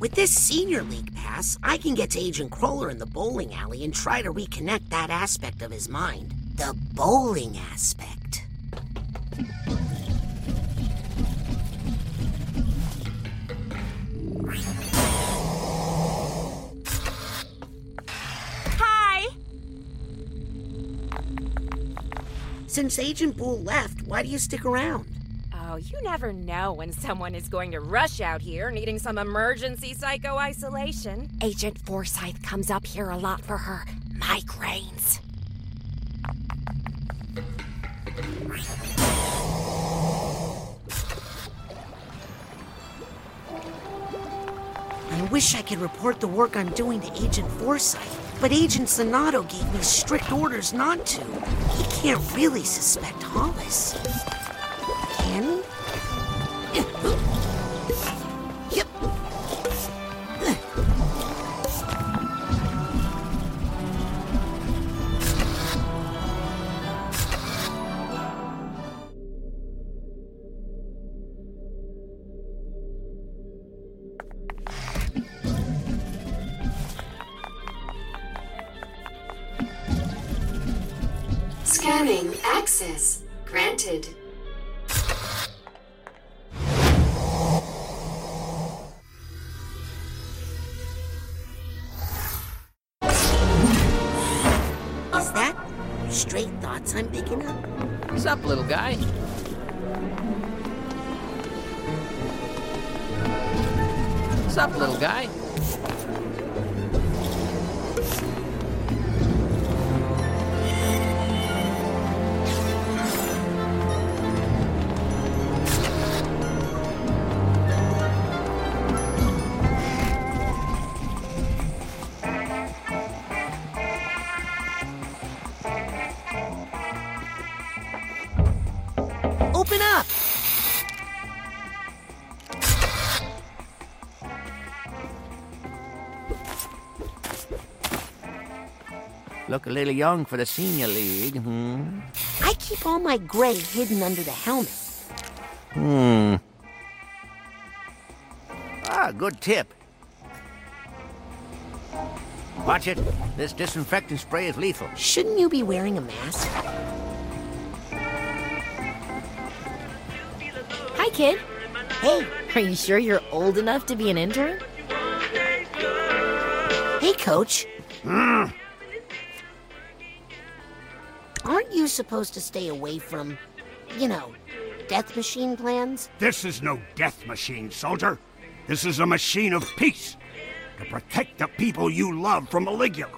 With 0.00 0.12
this 0.12 0.32
senior 0.32 0.82
league 0.82 1.14
pass, 1.14 1.58
I 1.62 1.76
can 1.76 1.92
get 1.92 2.08
to 2.12 2.18
Agent 2.18 2.50
Cruller 2.50 2.88
in 2.88 2.96
the 2.96 3.04
bowling 3.04 3.52
alley 3.52 3.84
and 3.84 3.92
try 3.92 4.22
to 4.22 4.32
reconnect 4.32 4.88
that 4.88 5.10
aspect 5.10 5.60
of 5.60 5.70
his 5.70 5.90
mind. 5.90 6.32
The 6.56 6.74
bowling 6.94 7.58
aspect. 7.70 8.46
Hi! 18.78 19.26
Since 22.68 22.98
Agent 22.98 23.36
Bull 23.36 23.60
left, 23.60 24.00
why 24.06 24.22
do 24.22 24.30
you 24.30 24.38
stick 24.38 24.64
around? 24.64 25.04
Oh, 25.72 25.76
you 25.76 26.02
never 26.02 26.32
know 26.32 26.72
when 26.72 26.90
someone 26.90 27.32
is 27.32 27.48
going 27.48 27.70
to 27.70 27.78
rush 27.78 28.20
out 28.20 28.42
here 28.42 28.72
needing 28.72 28.98
some 28.98 29.18
emergency 29.18 29.94
psycho 29.94 30.36
isolation. 30.36 31.28
Agent 31.42 31.78
Forsythe 31.78 32.42
comes 32.42 32.72
up 32.72 32.84
here 32.84 33.10
a 33.10 33.16
lot 33.16 33.40
for 33.40 33.56
her 33.56 33.84
migraines. 34.18 35.20
I 45.12 45.22
wish 45.30 45.54
I 45.54 45.62
could 45.62 45.78
report 45.78 46.18
the 46.18 46.26
work 46.26 46.56
I'm 46.56 46.70
doing 46.70 47.00
to 47.00 47.22
Agent 47.22 47.48
Forsythe, 47.48 48.00
but 48.40 48.50
Agent 48.50 48.88
Zanotto 48.88 49.48
gave 49.48 49.72
me 49.72 49.82
strict 49.82 50.32
orders 50.32 50.72
not 50.72 51.06
to. 51.06 51.24
He 51.76 51.84
can't 52.02 52.34
really 52.34 52.64
suspect 52.64 53.22
Hollis. 53.22 54.39
Straight 96.20 96.50
thoughts 96.60 96.94
I'm 96.94 97.08
picking 97.08 97.46
up? 97.46 97.66
What's 98.10 98.26
up, 98.26 98.44
little 98.44 98.64
guy? 98.64 98.94
What's 104.44 104.58
up, 104.58 104.76
little 104.76 104.98
guy? 104.98 105.39
Look 139.50 139.66
a 139.66 139.70
little 139.70 139.92
young 139.92 140.24
for 140.24 140.36
the 140.36 140.46
senior 140.46 140.86
league. 140.86 141.36
Hmm. 141.36 141.98
I 142.40 142.54
keep 142.60 142.86
all 142.86 143.00
my 143.00 143.18
gray 143.18 143.54
hidden 143.54 144.00
under 144.00 144.22
the 144.22 144.30
helmet. 144.30 144.70
Hmm. 145.72 146.36
Ah, 148.84 149.10
good 149.10 149.40
tip. 149.40 149.74
Watch 152.64 152.86
it. 152.86 152.98
This 153.36 153.52
disinfectant 153.52 154.20
spray 154.20 154.46
is 154.46 154.56
lethal. 154.56 154.88
Shouldn't 154.94 155.40
you 155.40 155.48
be 155.48 155.64
wearing 155.64 155.98
a 155.98 156.00
mask? 156.00 156.46
Hi, 160.94 161.10
kid. 161.10 161.40
Hey, 162.00 162.24
Are 162.54 162.60
you 162.60 162.76
sure 162.76 162.98
you're 162.98 163.22
old 163.32 163.58
enough 163.58 163.84
to 163.86 163.96
be 163.96 164.10
an 164.10 164.16
intern? 164.16 164.60
hey, 167.00 167.14
coach. 167.18 167.66
Aren't 168.06 168.52
you 171.90 171.94
supposed 171.94 172.32
to 172.34 172.40
stay 172.40 172.68
away 172.68 172.98
from, 172.98 173.36
you 173.98 174.06
know, 174.06 174.32
death 174.86 175.16
machine 175.16 175.56
plans? 175.56 176.08
This 176.20 176.44
is 176.44 176.62
no 176.62 176.80
death 176.94 177.26
machine, 177.26 177.68
soldier. 177.68 178.16
This 178.68 178.84
is 178.84 179.00
a 179.00 179.06
machine 179.06 179.52
of 179.52 179.66
peace 179.76 180.16
to 180.78 180.84
protect 180.84 181.38
the 181.38 181.48
people 181.48 181.90
you 181.90 182.16
love 182.16 182.48
from 182.48 182.66
Maligula. 182.66 183.10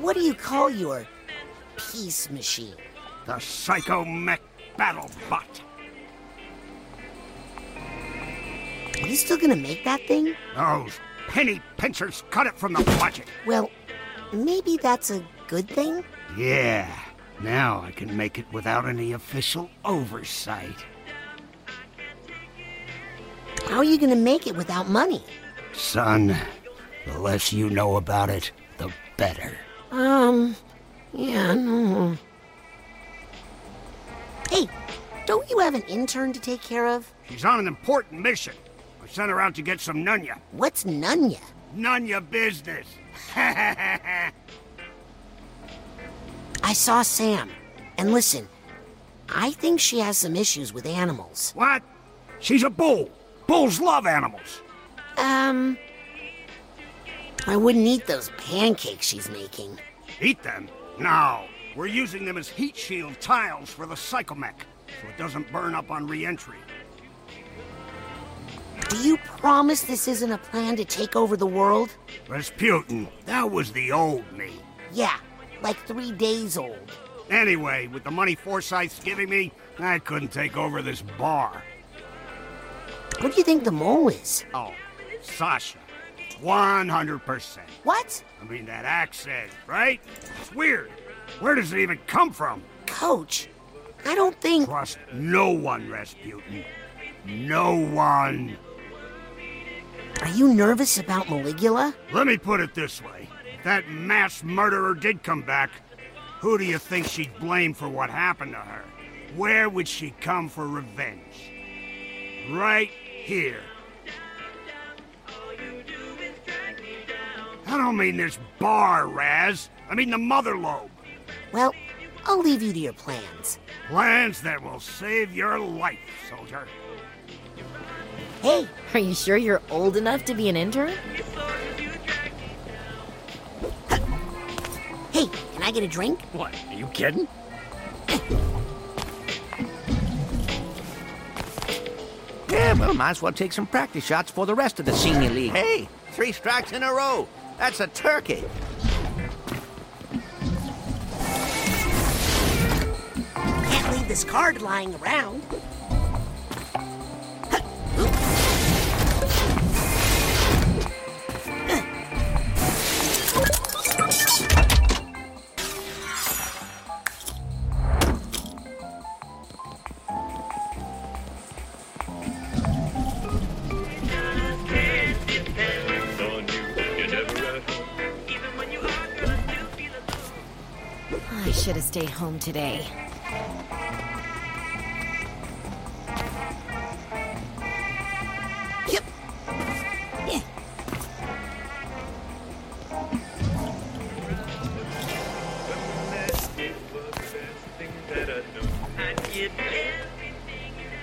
What 0.00 0.16
do 0.16 0.22
you 0.22 0.32
call 0.32 0.70
your 0.70 1.06
peace 1.76 2.30
machine? 2.30 2.74
The 3.26 3.38
Psycho 3.40 4.06
Mech 4.06 4.40
Battle 4.78 5.10
Bot. 5.28 5.62
Are 9.02 9.06
you 9.06 9.16
still 9.16 9.36
gonna 9.36 9.54
make 9.54 9.84
that 9.84 10.00
thing? 10.08 10.34
Those 10.56 10.98
penny 11.28 11.60
pinchers 11.76 12.24
cut 12.30 12.46
it 12.46 12.56
from 12.58 12.72
the 12.72 12.84
budget. 12.98 13.28
Well, 13.46 13.70
maybe 14.32 14.76
that's 14.76 15.10
a 15.10 15.24
good 15.46 15.68
thing? 15.68 16.04
Yeah, 16.36 16.92
now 17.40 17.80
I 17.80 17.90
can 17.92 18.16
make 18.16 18.38
it 18.38 18.46
without 18.52 18.86
any 18.86 19.12
official 19.12 19.70
oversight. 19.84 20.84
How 23.66 23.78
are 23.78 23.84
you 23.84 23.98
gonna 23.98 24.16
make 24.16 24.46
it 24.46 24.56
without 24.56 24.88
money? 24.88 25.22
Son, 25.72 26.36
the 27.06 27.18
less 27.18 27.52
you 27.52 27.70
know 27.70 27.96
about 27.96 28.30
it, 28.30 28.50
the 28.78 28.90
better. 29.16 29.58
Um, 29.90 30.56
yeah, 31.12 31.54
no. 31.54 32.16
Hey, 34.50 34.68
don't 35.26 35.48
you 35.50 35.58
have 35.58 35.74
an 35.74 35.82
intern 35.82 36.32
to 36.32 36.40
take 36.40 36.62
care 36.62 36.86
of? 36.86 37.12
She's 37.28 37.44
on 37.44 37.58
an 37.60 37.66
important 37.66 38.20
mission. 38.22 38.54
I 39.02 39.06
sent 39.06 39.30
her 39.30 39.40
out 39.40 39.54
to 39.56 39.62
get 39.62 39.80
some 39.80 40.04
Nunya. 40.04 40.38
What's 40.52 40.84
Nunya? 40.84 41.40
Nunya 41.76 42.28
business. 42.30 42.86
I 43.36 44.32
saw 46.72 47.02
Sam. 47.02 47.50
And 47.96 48.12
listen, 48.12 48.48
I 49.28 49.50
think 49.52 49.80
she 49.80 49.98
has 50.00 50.16
some 50.18 50.36
issues 50.36 50.72
with 50.72 50.86
animals. 50.86 51.52
what? 51.54 51.82
She's 52.40 52.62
a 52.62 52.70
Boole. 52.70 53.10
Booles 53.48 53.80
love 53.80 54.06
animals. 54.06 54.62
Um, 55.16 55.76
I 57.46 57.56
wouldn't 57.56 57.86
eat 57.86 58.06
those 58.06 58.30
pancakes 58.38 59.06
she's 59.06 59.28
making. 59.30 59.78
Eat 60.20 60.42
them? 60.42 60.68
No. 60.98 61.44
We're 61.74 61.86
using 61.86 62.24
them 62.24 62.36
as 62.36 62.48
heat 62.48 62.76
shield 62.76 63.20
tiles 63.20 63.70
for 63.70 63.86
the 63.86 63.94
psychomech, 63.94 64.60
so 65.00 65.08
it 65.08 65.16
doesn't 65.16 65.50
burn 65.52 65.74
up 65.74 65.90
on 65.90 66.06
re-entry. 66.06 66.58
Do 68.88 68.96
you 68.96 69.18
promise 69.18 69.82
this 69.82 70.08
isn't 70.08 70.32
a 70.32 70.38
plan 70.38 70.76
to 70.76 70.84
take 70.84 71.14
over 71.14 71.36
the 71.36 71.46
world? 71.46 71.90
Razputin, 72.26 73.08
that 73.26 73.50
was 73.50 73.70
the 73.72 73.92
old 73.92 74.30
me. 74.32 74.52
Yeah, 74.92 75.16
like 75.62 75.76
three 75.86 76.10
days 76.12 76.56
old. 76.56 76.92
Anyway, 77.30 77.88
with 77.88 78.04
the 78.04 78.10
money 78.10 78.34
Forsythe's 78.34 78.98
giving 79.00 79.28
me, 79.28 79.52
I 79.78 79.98
couldn't 79.98 80.32
take 80.32 80.56
over 80.56 80.80
this 80.80 81.02
bar. 81.02 81.62
What 83.20 83.32
do 83.32 83.38
you 83.38 83.44
think 83.44 83.64
the 83.64 83.72
mole 83.72 84.08
is? 84.08 84.44
Oh, 84.54 84.72
Sasha. 85.20 85.78
100%. 86.40 87.58
What? 87.82 88.24
I 88.40 88.44
mean, 88.44 88.64
that 88.66 88.84
accent, 88.84 89.50
right? 89.66 90.00
It's 90.40 90.54
weird. 90.54 90.90
Where 91.40 91.54
does 91.54 91.72
it 91.72 91.80
even 91.80 91.98
come 92.06 92.32
from? 92.32 92.62
Coach, 92.86 93.48
I 94.06 94.14
don't 94.14 94.40
think. 94.40 94.66
Trust 94.66 94.98
no 95.12 95.50
one, 95.50 95.88
Razputin. 95.88 96.64
No 97.26 97.74
one. 97.76 98.56
Are 100.20 100.28
you 100.28 100.52
nervous 100.52 100.98
about 100.98 101.26
Maligula? 101.26 101.94
Let 102.12 102.26
me 102.26 102.36
put 102.36 102.60
it 102.60 102.74
this 102.74 103.02
way. 103.02 103.28
If 103.56 103.64
that 103.64 103.88
mass 103.88 104.42
murderer 104.42 104.94
did 104.94 105.22
come 105.22 105.42
back, 105.42 105.70
who 106.40 106.58
do 106.58 106.64
you 106.64 106.78
think 106.78 107.06
she'd 107.06 107.38
blame 107.38 107.74
for 107.74 107.88
what 107.88 108.10
happened 108.10 108.52
to 108.52 108.58
her? 108.58 108.84
Where 109.36 109.68
would 109.68 109.88
she 109.88 110.12
come 110.20 110.48
for 110.48 110.66
revenge? 110.66 111.52
right 112.50 112.90
here. 112.90 113.60
I 117.66 117.76
don't 117.76 117.96
mean 117.96 118.16
this 118.16 118.38
bar, 118.58 119.06
Raz. 119.06 119.68
I 119.90 119.94
mean 119.94 120.10
the 120.10 120.18
mother 120.18 120.56
lobe. 120.56 120.90
Well, 121.52 121.74
I'll 122.24 122.40
leave 122.40 122.62
you 122.62 122.72
to 122.72 122.78
your 122.78 122.92
plans. 122.94 123.58
Plans 123.88 124.40
that 124.42 124.62
will 124.62 124.80
save 124.80 125.34
your 125.34 125.58
life, 125.58 125.98
soldier. 126.28 126.66
Hey, 128.42 128.68
Are 128.94 129.00
you 129.00 129.14
sure 129.14 129.36
you're 129.36 129.62
old 129.70 129.96
enough 129.96 130.24
to 130.26 130.34
be 130.34 130.48
an 130.48 130.56
intern? 130.56 130.92
hey, 135.12 135.26
can 135.26 135.62
I 135.62 135.70
get 135.72 135.82
a 135.82 135.88
drink? 135.88 136.20
What? 136.32 136.54
Are 136.68 136.74
you 136.74 136.86
kidding? 136.88 137.26
Yeah, 142.48 142.72
well, 142.74 142.94
might 142.94 143.10
as 143.10 143.22
well 143.22 143.32
take 143.32 143.52
some 143.52 143.66
practice 143.66 144.04
shots 144.04 144.30
for 144.30 144.46
the 144.46 144.54
rest 144.54 144.80
of 144.80 144.86
the 144.86 144.92
senior 144.94 145.30
league. 145.30 145.52
Hey, 145.52 145.88
three 146.12 146.32
strikes 146.32 146.72
in 146.72 146.82
a 146.82 146.92
row. 146.92 147.28
That's 147.58 147.80
a 147.80 147.86
turkey. 147.88 148.44
Can't 153.34 153.92
leave 153.92 154.08
this 154.08 154.24
card 154.24 154.62
lying 154.62 154.94
around. 154.96 155.42
Home 182.18 182.38
today. 182.40 182.84
Yep. 188.88 189.04
Yeah. 190.26 190.40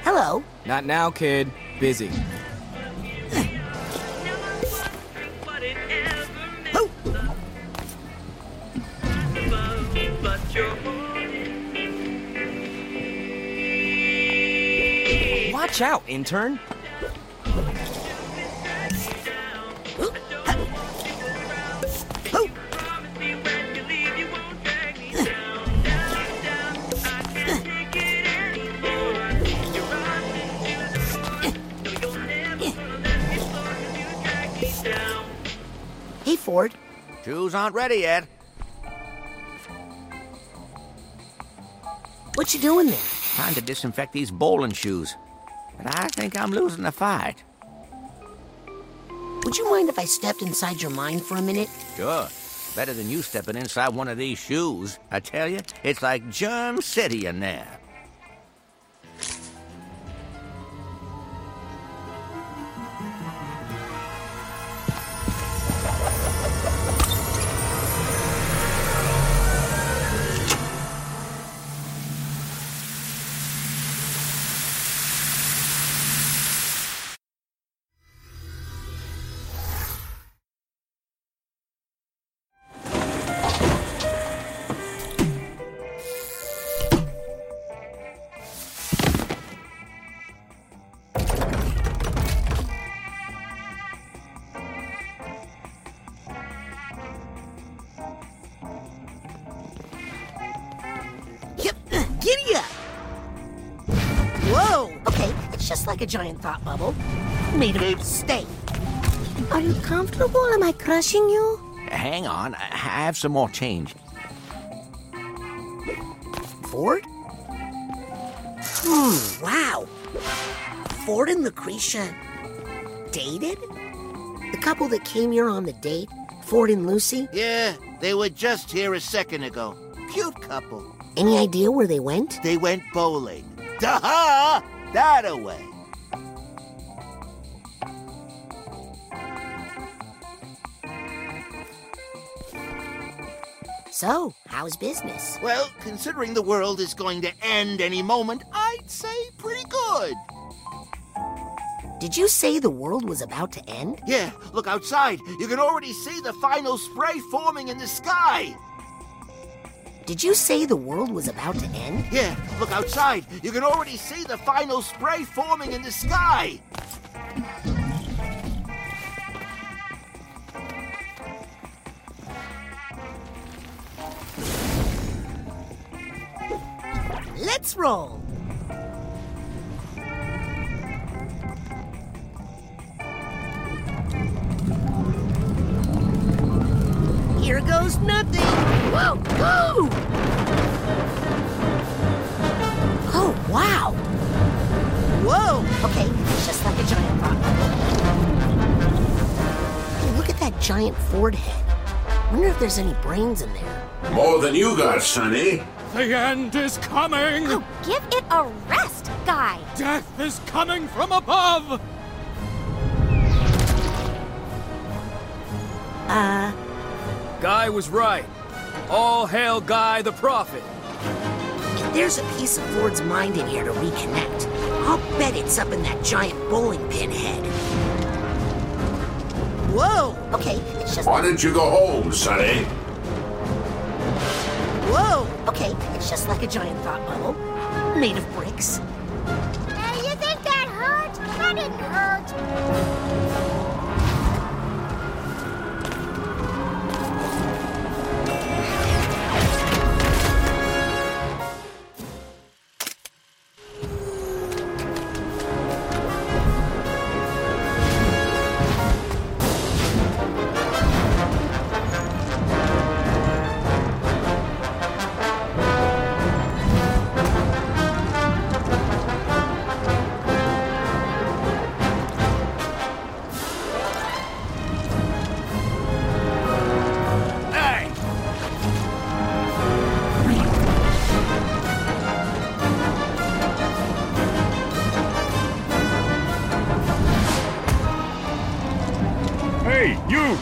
Hello. 0.04 0.44
Not 0.66 0.86
now, 0.86 1.10
kid. 1.12 1.50
Busy. 1.80 2.12
Watch 15.76 15.82
out, 15.82 16.04
intern. 16.08 16.58
oh. 22.32 22.50
Hey, 36.24 36.38
Ford. 36.38 36.74
Shoes 37.26 37.54
aren't 37.54 37.76
ready 37.76 37.96
yet. 37.96 38.26
What 42.36 42.54
you 42.54 42.62
doing 42.62 42.88
there? 42.88 42.98
Time 43.36 43.54
to 43.56 43.62
disinfect 43.62 44.14
these 44.14 44.32
bowling 44.32 44.72
shoes. 44.72 45.18
But 45.78 46.00
I 46.00 46.08
think 46.08 46.40
I'm 46.40 46.52
losing 46.52 46.84
the 46.84 46.92
fight. 46.92 47.44
Would 49.44 49.58
you 49.58 49.70
mind 49.70 49.90
if 49.90 50.00
I 50.00 50.06
stepped 50.06 50.42
inside 50.42 50.82
your 50.82 50.92
mind 50.92 51.22
for 51.22 51.38
a 51.38 51.42
minute? 51.42 51.70
Sure. 51.96 52.28
Better 52.76 52.94
than 52.94 53.10
you 53.10 53.22
stepping 53.22 53.56
inside 53.56 53.90
one 53.90 54.08
of 54.08 54.18
these 54.18 54.40
shoes. 54.40 55.00
I 55.12 55.20
tell 55.20 55.48
you, 55.48 55.60
it's 55.84 56.02
like 56.02 56.30
Germ 56.30 56.82
City 56.82 57.28
in 57.28 57.40
there. 57.40 57.80
A 106.06 106.08
giant 106.08 106.40
thought 106.40 106.64
bubble. 106.64 106.94
Made 107.58 107.78
of 107.78 108.04
stay. 108.04 108.46
Are 109.50 109.60
you 109.60 109.74
comfortable? 109.82 110.46
Am 110.54 110.62
I 110.62 110.72
crushing 110.72 111.28
you? 111.28 111.60
Hang 111.88 112.28
on, 112.28 112.54
I 112.54 112.78
have 112.78 113.18
some 113.18 113.32
more 113.32 113.50
change. 113.50 113.96
Ford? 116.68 117.04
Hmm, 118.84 119.44
wow. 119.44 119.88
Ford 121.08 121.28
and 121.28 121.44
Lucrecia 121.44 122.14
dated? 123.12 123.58
The 124.52 124.60
couple 124.62 124.88
that 124.90 125.06
came 125.06 125.32
here 125.32 125.50
on 125.50 125.64
the 125.64 125.74
date, 125.74 126.10
Ford 126.44 126.70
and 126.70 126.86
Lucy? 126.86 127.28
Yeah, 127.34 127.74
they 128.00 128.14
were 128.14 128.30
just 128.30 128.72
here 128.72 128.94
a 128.94 129.00
second 129.00 129.42
ago. 129.42 129.76
Cute 130.14 130.40
couple. 130.40 130.86
Any 131.18 131.40
idea 131.40 131.72
where 131.72 131.88
they 131.88 132.00
went? 132.00 132.44
They 132.44 132.58
went 132.58 132.84
bowling. 132.94 133.44
Duh! 133.80 134.62
That 134.94 135.26
away. 135.26 135.66
So, 143.96 144.36
how's 144.48 144.76
business? 144.76 145.40
Well, 145.42 145.70
considering 145.80 146.34
the 146.34 146.42
world 146.42 146.82
is 146.82 146.94
going 146.94 147.22
to 147.22 147.32
end 147.42 147.80
any 147.80 148.02
moment, 148.02 148.44
I'd 148.52 148.90
say 148.92 149.16
pretty 149.38 149.64
good. 149.70 150.14
Did 152.02 152.18
you 152.18 152.28
say 152.28 152.60
the 152.60 152.70
world 152.70 153.08
was 153.08 153.22
about 153.22 153.54
to 153.54 153.70
end? 153.70 154.02
Yeah, 154.06 154.32
look 154.52 154.68
outside. 154.68 155.20
You 155.40 155.48
can 155.48 155.60
already 155.60 155.94
see 155.94 156.20
the 156.20 156.34
final 156.42 156.78
spray 156.78 157.20
forming 157.32 157.70
in 157.70 157.78
the 157.78 157.88
sky. 157.88 158.54
Did 160.06 160.22
you 160.22 160.36
say 160.36 160.66
the 160.66 160.76
world 160.76 161.10
was 161.10 161.30
about 161.30 161.58
to 161.60 161.68
end? 161.68 162.04
Yeah, 162.12 162.36
look 162.60 162.72
outside. 162.72 163.26
You 163.44 163.54
can 163.54 163.64
already 163.64 163.96
see 163.96 164.26
the 164.26 164.38
final 164.40 164.82
spray 164.82 165.24
forming 165.24 165.72
in 165.72 165.82
the 165.82 165.92
sky. 165.92 166.60
Roll. 177.78 178.22
Here 187.42 187.60
goes 187.62 187.98
nothing. 187.98 188.42
Whoa, 188.92 189.16
whoa! 189.16 189.90
Oh, 193.14 193.36
wow. 193.50 193.92
Whoa. 195.26 195.60
Okay, 195.90 196.08
just 196.46 196.64
like 196.64 196.78
a 196.80 196.84
giant 196.88 197.22
rock. 197.22 197.38
Hey, 200.00 200.18
look 200.18 200.30
at 200.30 200.38
that 200.40 200.62
giant 200.62 200.96
Ford 200.96 201.36
head. 201.36 202.32
Wonder 202.32 202.48
if 202.48 202.60
there's 202.60 202.78
any 202.78 202.94
brains 203.02 203.42
in 203.42 203.54
there. 203.54 203.90
More 204.12 204.40
than 204.40 204.56
you 204.56 204.78
got, 204.78 205.02
Sonny. 205.02 205.62
The 205.96 206.14
end 206.14 206.54
is 206.56 206.78
coming. 206.80 207.46
Oh, 207.48 207.64
give 207.86 208.04
it 208.12 208.26
a 208.30 208.44
rest. 208.68 209.10
guy? 209.26 209.62
Death 209.78 210.20
is 210.20 210.42
coming 210.46 210.90
from 210.90 211.14
above! 211.14 211.80
Uh, 216.10 216.52
Guy 217.40 217.70
was 217.70 217.88
right. 217.88 218.26
All 218.90 219.26
hail 219.26 219.62
Guy 219.62 220.02
the 220.02 220.12
Prophet. 220.12 220.62
if 221.78 221.94
there's 221.94 222.18
a 222.18 222.24
piece 222.38 222.58
of 222.58 222.66
Ford's 222.72 223.02
mind 223.02 223.38
in 223.38 223.48
here 223.48 223.64
to 223.64 223.72
reconnect, 223.72 224.48
I'll 224.86 224.98
bet 225.18 225.34
it's 225.38 225.58
up 225.58 225.72
in 225.72 225.82
that 225.84 226.04
giant 226.04 226.38
bowling 226.50 226.86
pin 226.90 227.10
head. 227.10 227.46
Whoa! 229.74 230.14
Okay, 230.34 230.58
it's 230.82 230.96
just. 230.98 231.08
Why 231.08 231.22
don't 231.22 231.42
you 231.42 231.54
go 231.54 231.70
home, 231.70 232.12
Sonny? 232.12 232.68
Whoa! 234.88 235.28
Okay, 235.48 235.72
it's 235.96 236.10
just 236.10 236.28
like 236.28 236.44
a 236.44 236.48
giant 236.48 236.80
thought 236.82 237.06
bubble. 237.08 237.34
Made 238.00 238.18
of 238.18 238.34
bricks. 238.34 238.78
Hey, 239.68 239.98
you 239.98 240.16
think 240.16 240.44
that 240.44 240.68
hurt? 240.68 241.14
That 241.38 241.56
didn't 241.56 241.80
hurt. 241.80 242.95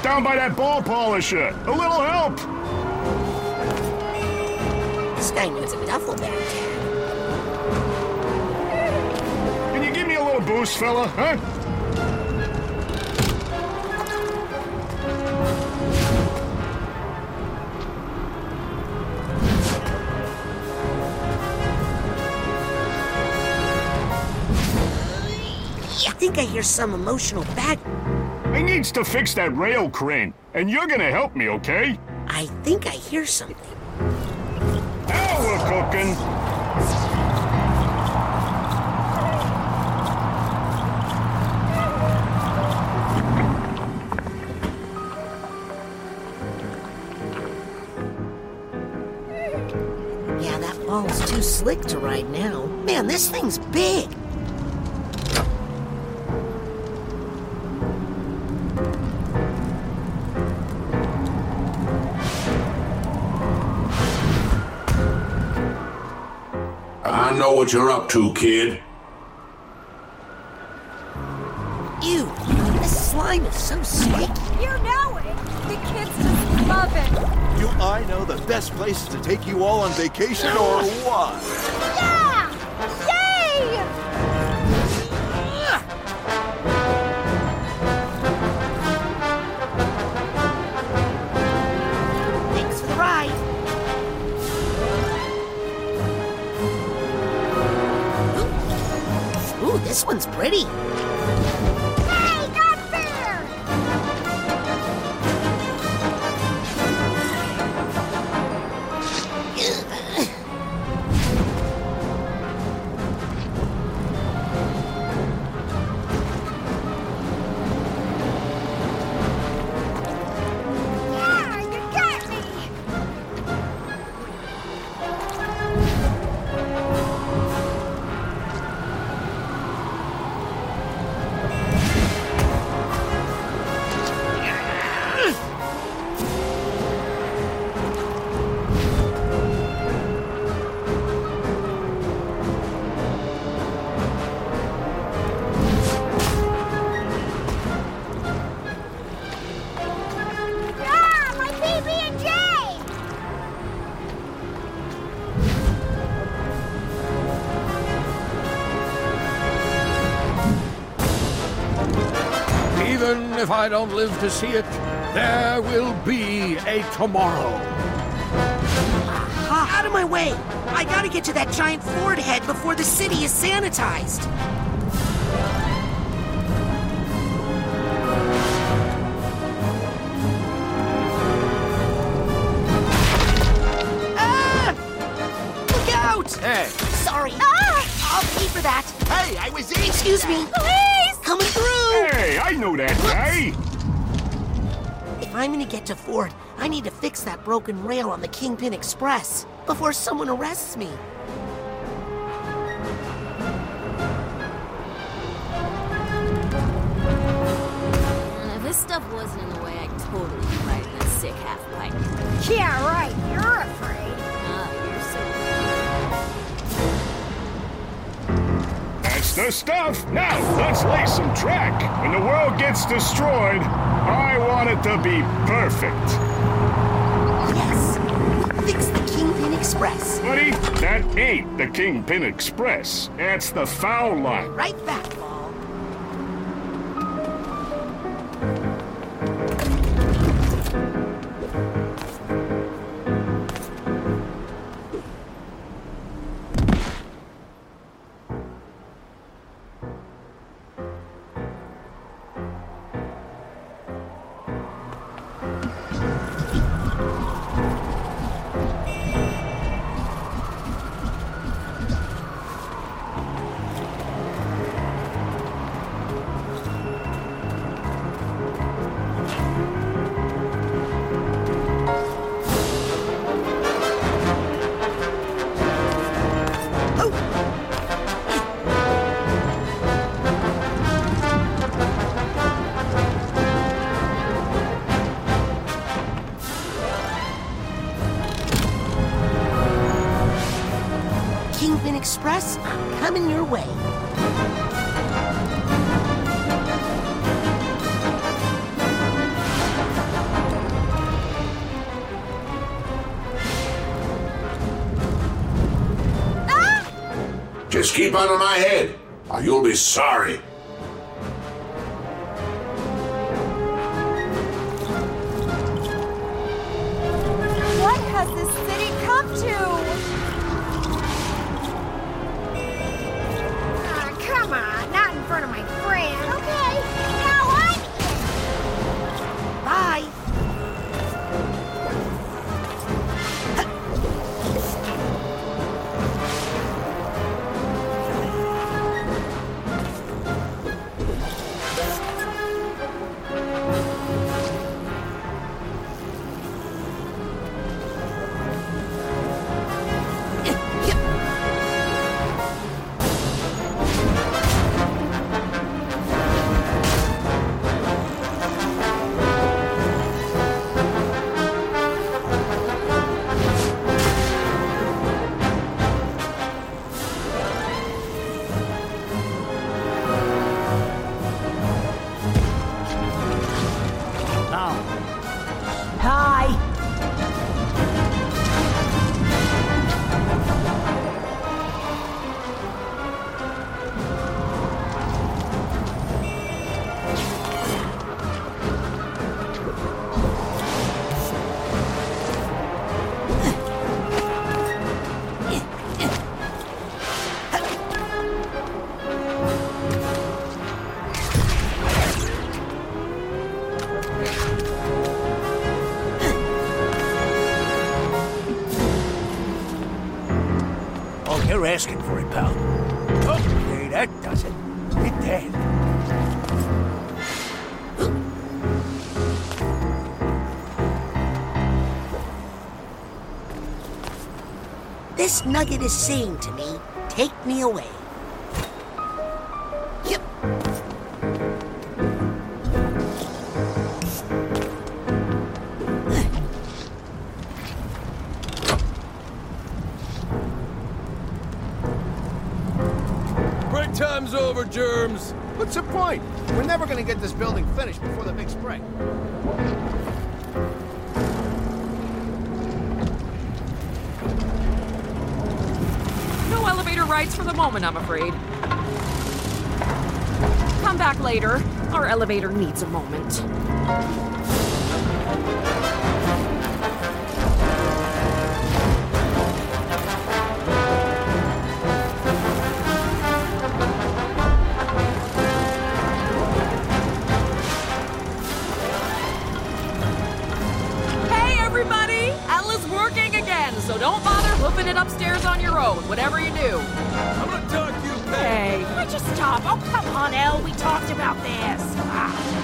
Down 0.03 0.22
by 0.22 0.36
that 0.36 0.53
ball 0.57 0.83
polisher! 0.83 1.48
A 1.65 1.72
little 1.72 2.01
help! 2.03 2.36
This 5.15 5.31
guy 5.31 5.48
needs 5.48 5.72
a 5.72 5.86
duffel 5.86 6.15
bag. 6.17 6.48
Can 9.72 9.81
you 9.81 9.93
give 9.93 10.05
me 10.05 10.15
a 10.15 10.24
little 10.24 10.41
boost, 10.41 10.77
fella, 10.77 11.07
huh? 11.07 11.38
I 26.05 26.15
think 26.25 26.38
I 26.38 26.41
hear 26.41 26.63
some 26.63 26.93
emotional 26.93 27.45
back. 27.55 27.79
I 28.53 28.62
needs 28.62 28.91
to 28.91 29.03
fix 29.03 29.33
that 29.33 29.57
rail 29.57 29.89
crane, 29.89 30.31
and 30.53 30.69
you're 30.69 30.86
gonna 30.86 31.10
help 31.10 31.36
me, 31.36 31.50
okay? 31.50 31.98
I 32.27 32.45
think 32.62 32.86
I 32.86 32.91
hear 32.91 33.25
something. 33.25 33.57
Now 35.07 35.39
we're 35.39 35.57
cooking! 35.57 36.10
Yeah, 50.43 50.60
that 50.60 50.77
ball's 50.86 51.27
too 51.27 51.41
slick 51.41 51.81
to 51.88 51.98
ride 51.98 52.29
now. 52.29 52.67
Man, 52.86 53.07
this 53.07 53.27
thing's 53.29 53.57
big. 53.57 54.10
What 67.63 67.72
you're 67.72 67.91
up 67.91 68.10
to, 68.10 68.34
kid. 68.34 68.84
Ew, 72.03 72.25
this 72.79 73.12
slime 73.12 73.46
is 73.46 73.55
so 73.55 73.82
sticky. 73.82 74.17
You 74.60 74.67
know 74.84 75.15
it. 75.15 75.38
The 75.70 75.79
kids 75.88 76.12
just 76.17 76.67
love 76.67 76.91
it. 76.93 77.60
Do 77.62 77.70
I 77.82 78.05
know 78.10 78.25
the 78.25 78.36
best 78.48 78.74
places 78.74 79.08
to 79.08 79.22
take 79.22 79.48
you 79.48 79.63
all 79.63 79.79
on 79.79 79.93
vacation 79.93 80.50
or 80.58 80.84
what? 81.05 81.82
Pretty. 100.27 101.02
I 163.53 163.69
don't 163.69 163.93
live 163.93 164.10
to 164.19 164.31
see 164.31 164.48
it, 164.48 164.65
there 165.13 165.62
will 165.62 165.93
be 166.03 166.57
a 166.65 166.83
tomorrow. 166.93 167.55
Ha, 169.48 169.77
out 169.77 169.86
of 169.86 169.93
my 169.93 170.03
way! 170.03 170.33
I 170.69 170.83
gotta 170.83 171.07
get 171.07 171.24
to 171.25 171.33
that 171.33 171.51
giant 171.53 171.83
Ford 171.83 172.17
head 172.17 172.45
before 172.48 172.74
the 172.75 172.83
city 172.83 173.24
is 173.24 173.31
sanitized. 173.31 174.24
Ah! 184.17 184.74
Look 185.67 185.95
out! 185.95 186.33
Hey, 186.38 186.65
Sorry. 187.05 187.33
Ah! 187.39 188.15
I'll 188.15 188.39
pay 188.39 188.48
for 188.48 188.62
that. 188.63 188.83
Hey, 189.07 189.38
I 189.38 189.51
was 189.51 189.72
easy. 189.72 189.86
Excuse 189.86 190.27
me. 190.27 190.48
Please! 190.55 191.02
Coming 192.43 192.62
through! 192.62 192.75
Hey, 192.75 192.77
I 192.77 192.77
know 192.77 192.77
that 192.77 192.97
guy! 193.00 193.53
If 195.21 195.35
I'm 195.35 195.51
gonna 195.51 195.65
get 195.65 195.85
to 195.88 195.95
Ford, 195.95 196.33
I 196.57 196.67
need 196.67 196.83
to 196.83 196.91
fix 196.91 197.21
that 197.23 197.43
broken 197.43 197.83
rail 197.83 198.09
on 198.09 198.21
the 198.21 198.27
Kingpin 198.27 198.73
Express 198.73 199.45
before 199.65 199.93
someone 199.93 200.29
arrests 200.29 200.77
me. 200.77 200.89
If 208.55 208.63
this 208.63 208.77
stuff 208.77 209.03
wasn't 209.13 209.43
in 209.43 209.50
the 209.50 209.63
way, 209.63 209.77
I'd 209.77 210.00
totally 210.00 210.41
be 210.41 210.57
riding 210.67 211.00
that 211.00 211.09
sick 211.19 211.35
half 211.35 211.59
pipe. 211.73 211.93
Yeah, 212.50 212.85
right. 212.85 213.13
You're 213.31 213.62
afraid. 213.62 214.23
The 219.35 219.49
stuff? 219.49 220.07
Now, 220.11 220.37
let's 220.57 220.83
lay 220.83 221.07
some 221.07 221.33
track. 221.33 221.81
When 222.03 222.11
the 222.11 222.19
world 222.19 222.59
gets 222.59 222.85
destroyed, 222.85 223.63
I 223.63 224.37
want 224.37 224.69
it 224.69 224.83
to 224.83 224.97
be 225.01 225.23
perfect. 225.47 226.07
Yes. 227.57 227.97
Fix 228.63 228.85
the 228.87 229.17
Kingpin 229.17 229.53
Express. 229.53 230.19
Buddy, 230.19 230.51
that 230.81 231.17
ain't 231.17 231.57
the 231.57 231.65
Kingpin 231.67 232.21
Express. 232.21 233.09
That's 233.17 233.49
the 233.49 233.65
foul 233.65 234.15
line. 234.19 234.51
Right 234.51 234.85
back, 234.85 235.03
Express, 292.25 292.56
I'm 292.56 293.00
coming 293.00 293.30
your 293.30 293.44
way. 293.44 293.68
Just 307.70 307.94
keep 307.94 308.15
under 308.15 308.38
my 308.38 308.53
head, 308.53 308.96
or 309.30 309.42
you'll 309.42 309.62
be 309.62 309.75
sorry. 309.75 310.39
You're 411.63 411.71
asking 411.71 412.01
for 412.01 412.19
it, 412.19 412.29
pal. 412.31 412.51
Okay, 413.29 413.87
that 413.87 414.09
does 414.21 414.43
it. 414.43 414.51
Hit 414.97 415.21
that. 415.21 415.43
This 425.15 425.45
nugget 425.45 425.81
is 425.81 425.93
saying 425.93 426.37
to 426.39 426.51
me, 426.51 426.79
take 427.07 427.45
me 427.45 427.61
away. 427.61 427.87
Yep. 430.09 430.62
Over, 444.53 444.66
Germs. 444.66 445.31
What's 445.57 445.74
the 445.74 445.81
point? 445.81 446.22
We're 446.50 446.61
never 446.61 446.85
gonna 446.85 447.01
get 447.01 447.20
this 447.20 447.31
building 447.31 447.66
finished 447.74 448.00
before 448.01 448.24
the 448.24 448.33
big 448.33 448.48
spring. 448.48 448.83
No 456.51 456.68
elevator 456.68 457.03
rides 457.05 457.35
for 457.35 457.44
the 457.44 457.53
moment, 457.55 457.83
I'm 457.83 457.98
afraid. 457.98 458.31
Come 460.83 461.00
back 461.00 461.20
later. 461.20 461.63
Our 461.92 462.05
elevator 462.05 462.51
needs 462.51 462.83
a 462.83 462.87
moment. 462.87 463.42
Upstairs 485.98 486.01
on 486.01 486.01
your 486.01 486.03
own, 486.03 486.10
whatever 486.10 486.40
you 486.40 486.51
do. 486.51 486.79
I'm 486.79 487.50
gonna 487.50 487.70
talk 487.70 487.94
you 488.03 488.32
back. 488.32 488.46
Hey. 488.46 488.86
I 488.86 489.06
just 489.06 489.25
stop. 489.36 489.62
Oh, 489.66 489.82
come 489.92 490.16
on, 490.16 490.34
Elle. 490.34 490.62
We 490.64 490.72
talked 490.74 491.12
about 491.12 491.42
this. 491.44 491.82
Ah. 492.06 492.64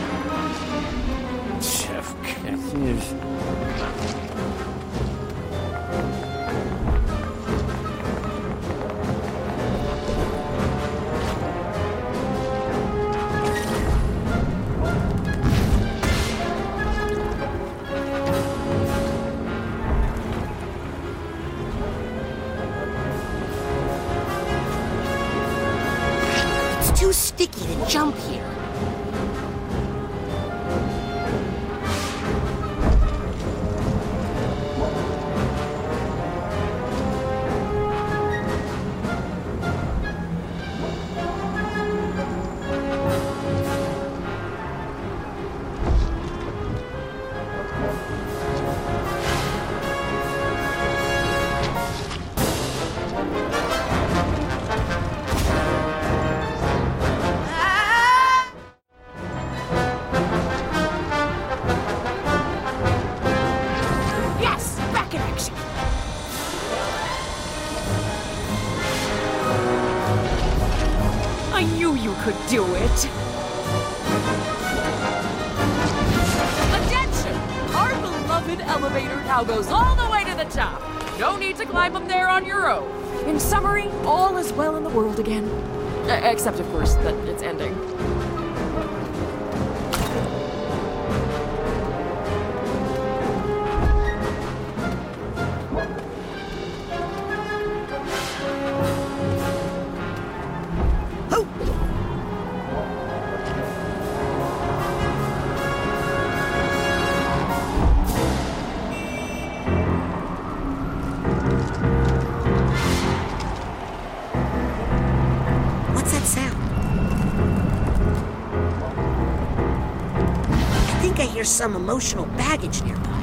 Beloved 78.55 78.67
elevator 78.67 79.15
now 79.25 79.43
goes 79.43 79.67
all 79.67 79.95
the 79.95 80.09
way 80.11 80.23
to 80.23 80.35
the 80.35 80.45
top. 80.45 80.81
No 81.19 81.37
need 81.37 81.57
to 81.57 81.65
climb 81.65 81.95
up 81.95 82.07
there 82.07 82.27
on 82.27 82.45
your 82.45 82.71
own. 82.71 82.89
In 83.27 83.39
summary, 83.39 83.87
all 84.05 84.37
is 84.37 84.51
well 84.53 84.75
in 84.75 84.83
the 84.83 84.89
world 84.89 85.19
again. 85.19 85.45
E- 86.05 86.29
except, 86.31 86.59
of 86.59 86.67
course, 86.71 86.95
that 86.95 87.13
it's 87.27 87.43
ending. 87.43 87.73
Some 121.59 121.75
emotional 121.75 122.25
baggage 122.37 122.81
nearby. 122.83 123.18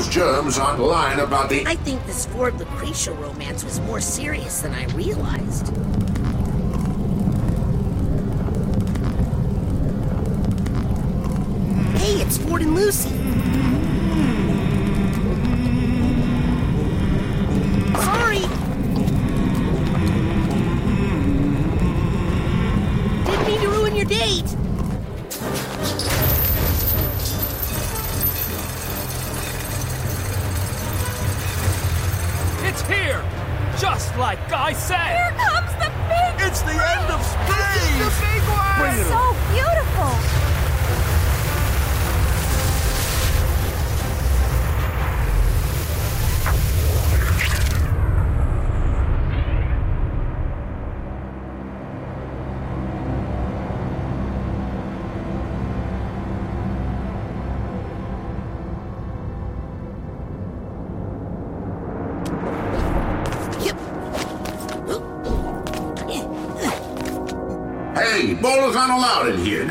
Those 0.00 0.08
germs 0.08 0.58
aren't 0.58 0.80
about 1.20 1.50
the. 1.50 1.62
I 1.66 1.74
think 1.74 2.06
this 2.06 2.24
Ford 2.24 2.54
Lucrecia 2.54 3.14
romance 3.20 3.64
was 3.64 3.80
more 3.80 4.00
serious 4.00 4.62
than 4.62 4.72
I 4.72 4.86
realized. 4.94 5.76
Hey, 11.98 12.14
it's 12.22 12.38
Ford 12.38 12.62
and 12.62 12.74
Lucy. 12.74 13.19
It's 32.70 32.82
here! 32.82 33.20
Just 33.80 34.16
like 34.16 34.38
I 34.52 34.72
said! 34.72 35.18
Here 35.18 35.34
comes 35.42 35.72
the 35.82 35.90
big 36.06 36.46
It's 36.46 36.62
the 36.62 36.70
end 36.70 37.10
of 37.10 37.20
space! 37.20 37.98
The 37.98 38.14
big 38.22 38.42
one! 38.46 38.78
Bring 38.78 38.94
it 38.94 39.10
so 39.10 39.34
beautiful! 39.50 40.49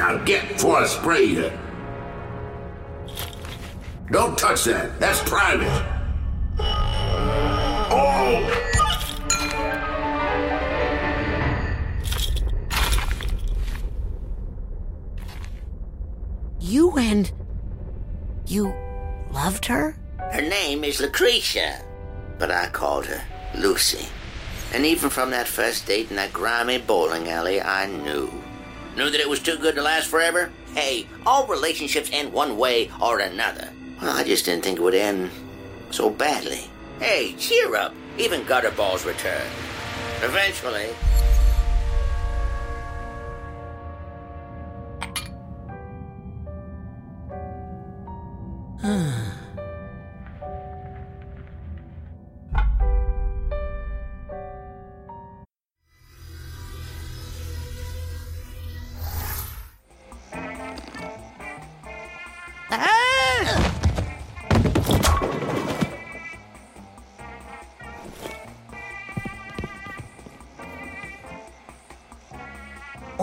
Now 0.09 0.17
get 0.23 0.59
for 0.59 0.81
a 0.81 0.87
spray 0.87 1.23
you. 1.23 1.51
Don't 4.09 4.35
touch 4.35 4.63
that. 4.63 4.99
That's 4.99 5.21
private. 5.29 5.69
Oh! 7.91 8.41
You 16.59 16.97
and. 16.97 17.31
You 18.47 18.73
loved 19.31 19.67
her? 19.67 19.95
Her 20.17 20.41
name 20.41 20.83
is 20.83 20.99
Lucrecia, 20.99 21.85
but 22.39 22.49
I 22.49 22.69
called 22.69 23.05
her 23.05 23.23
Lucy. 23.53 24.07
And 24.73 24.87
even 24.87 25.11
from 25.11 25.29
that 25.29 25.47
first 25.47 25.85
date 25.85 26.09
in 26.09 26.15
that 26.15 26.33
grimy 26.33 26.79
bowling 26.79 27.29
alley, 27.29 27.61
I 27.61 27.85
knew. 27.85 28.31
Knew 28.99 29.09
that 29.09 29.21
it 29.21 29.29
was 29.29 29.39
too 29.39 29.57
good 29.57 29.75
to 29.75 29.81
last 29.81 30.09
forever? 30.09 30.51
Hey, 30.75 31.07
all 31.25 31.47
relationships 31.47 32.09
end 32.11 32.33
one 32.33 32.57
way 32.57 32.91
or 33.01 33.19
another. 33.19 33.69
Well, 34.01 34.11
I 34.11 34.25
just 34.25 34.43
didn't 34.43 34.65
think 34.65 34.77
it 34.77 34.81
would 34.81 34.93
end 34.93 35.31
so 35.89 36.09
badly. 36.09 36.69
Hey, 36.99 37.33
cheer 37.39 37.77
up. 37.77 37.95
Even 38.17 38.43
gutter 38.43 38.71
balls 38.71 39.05
return. 39.05 39.47
Eventually. 40.21 40.89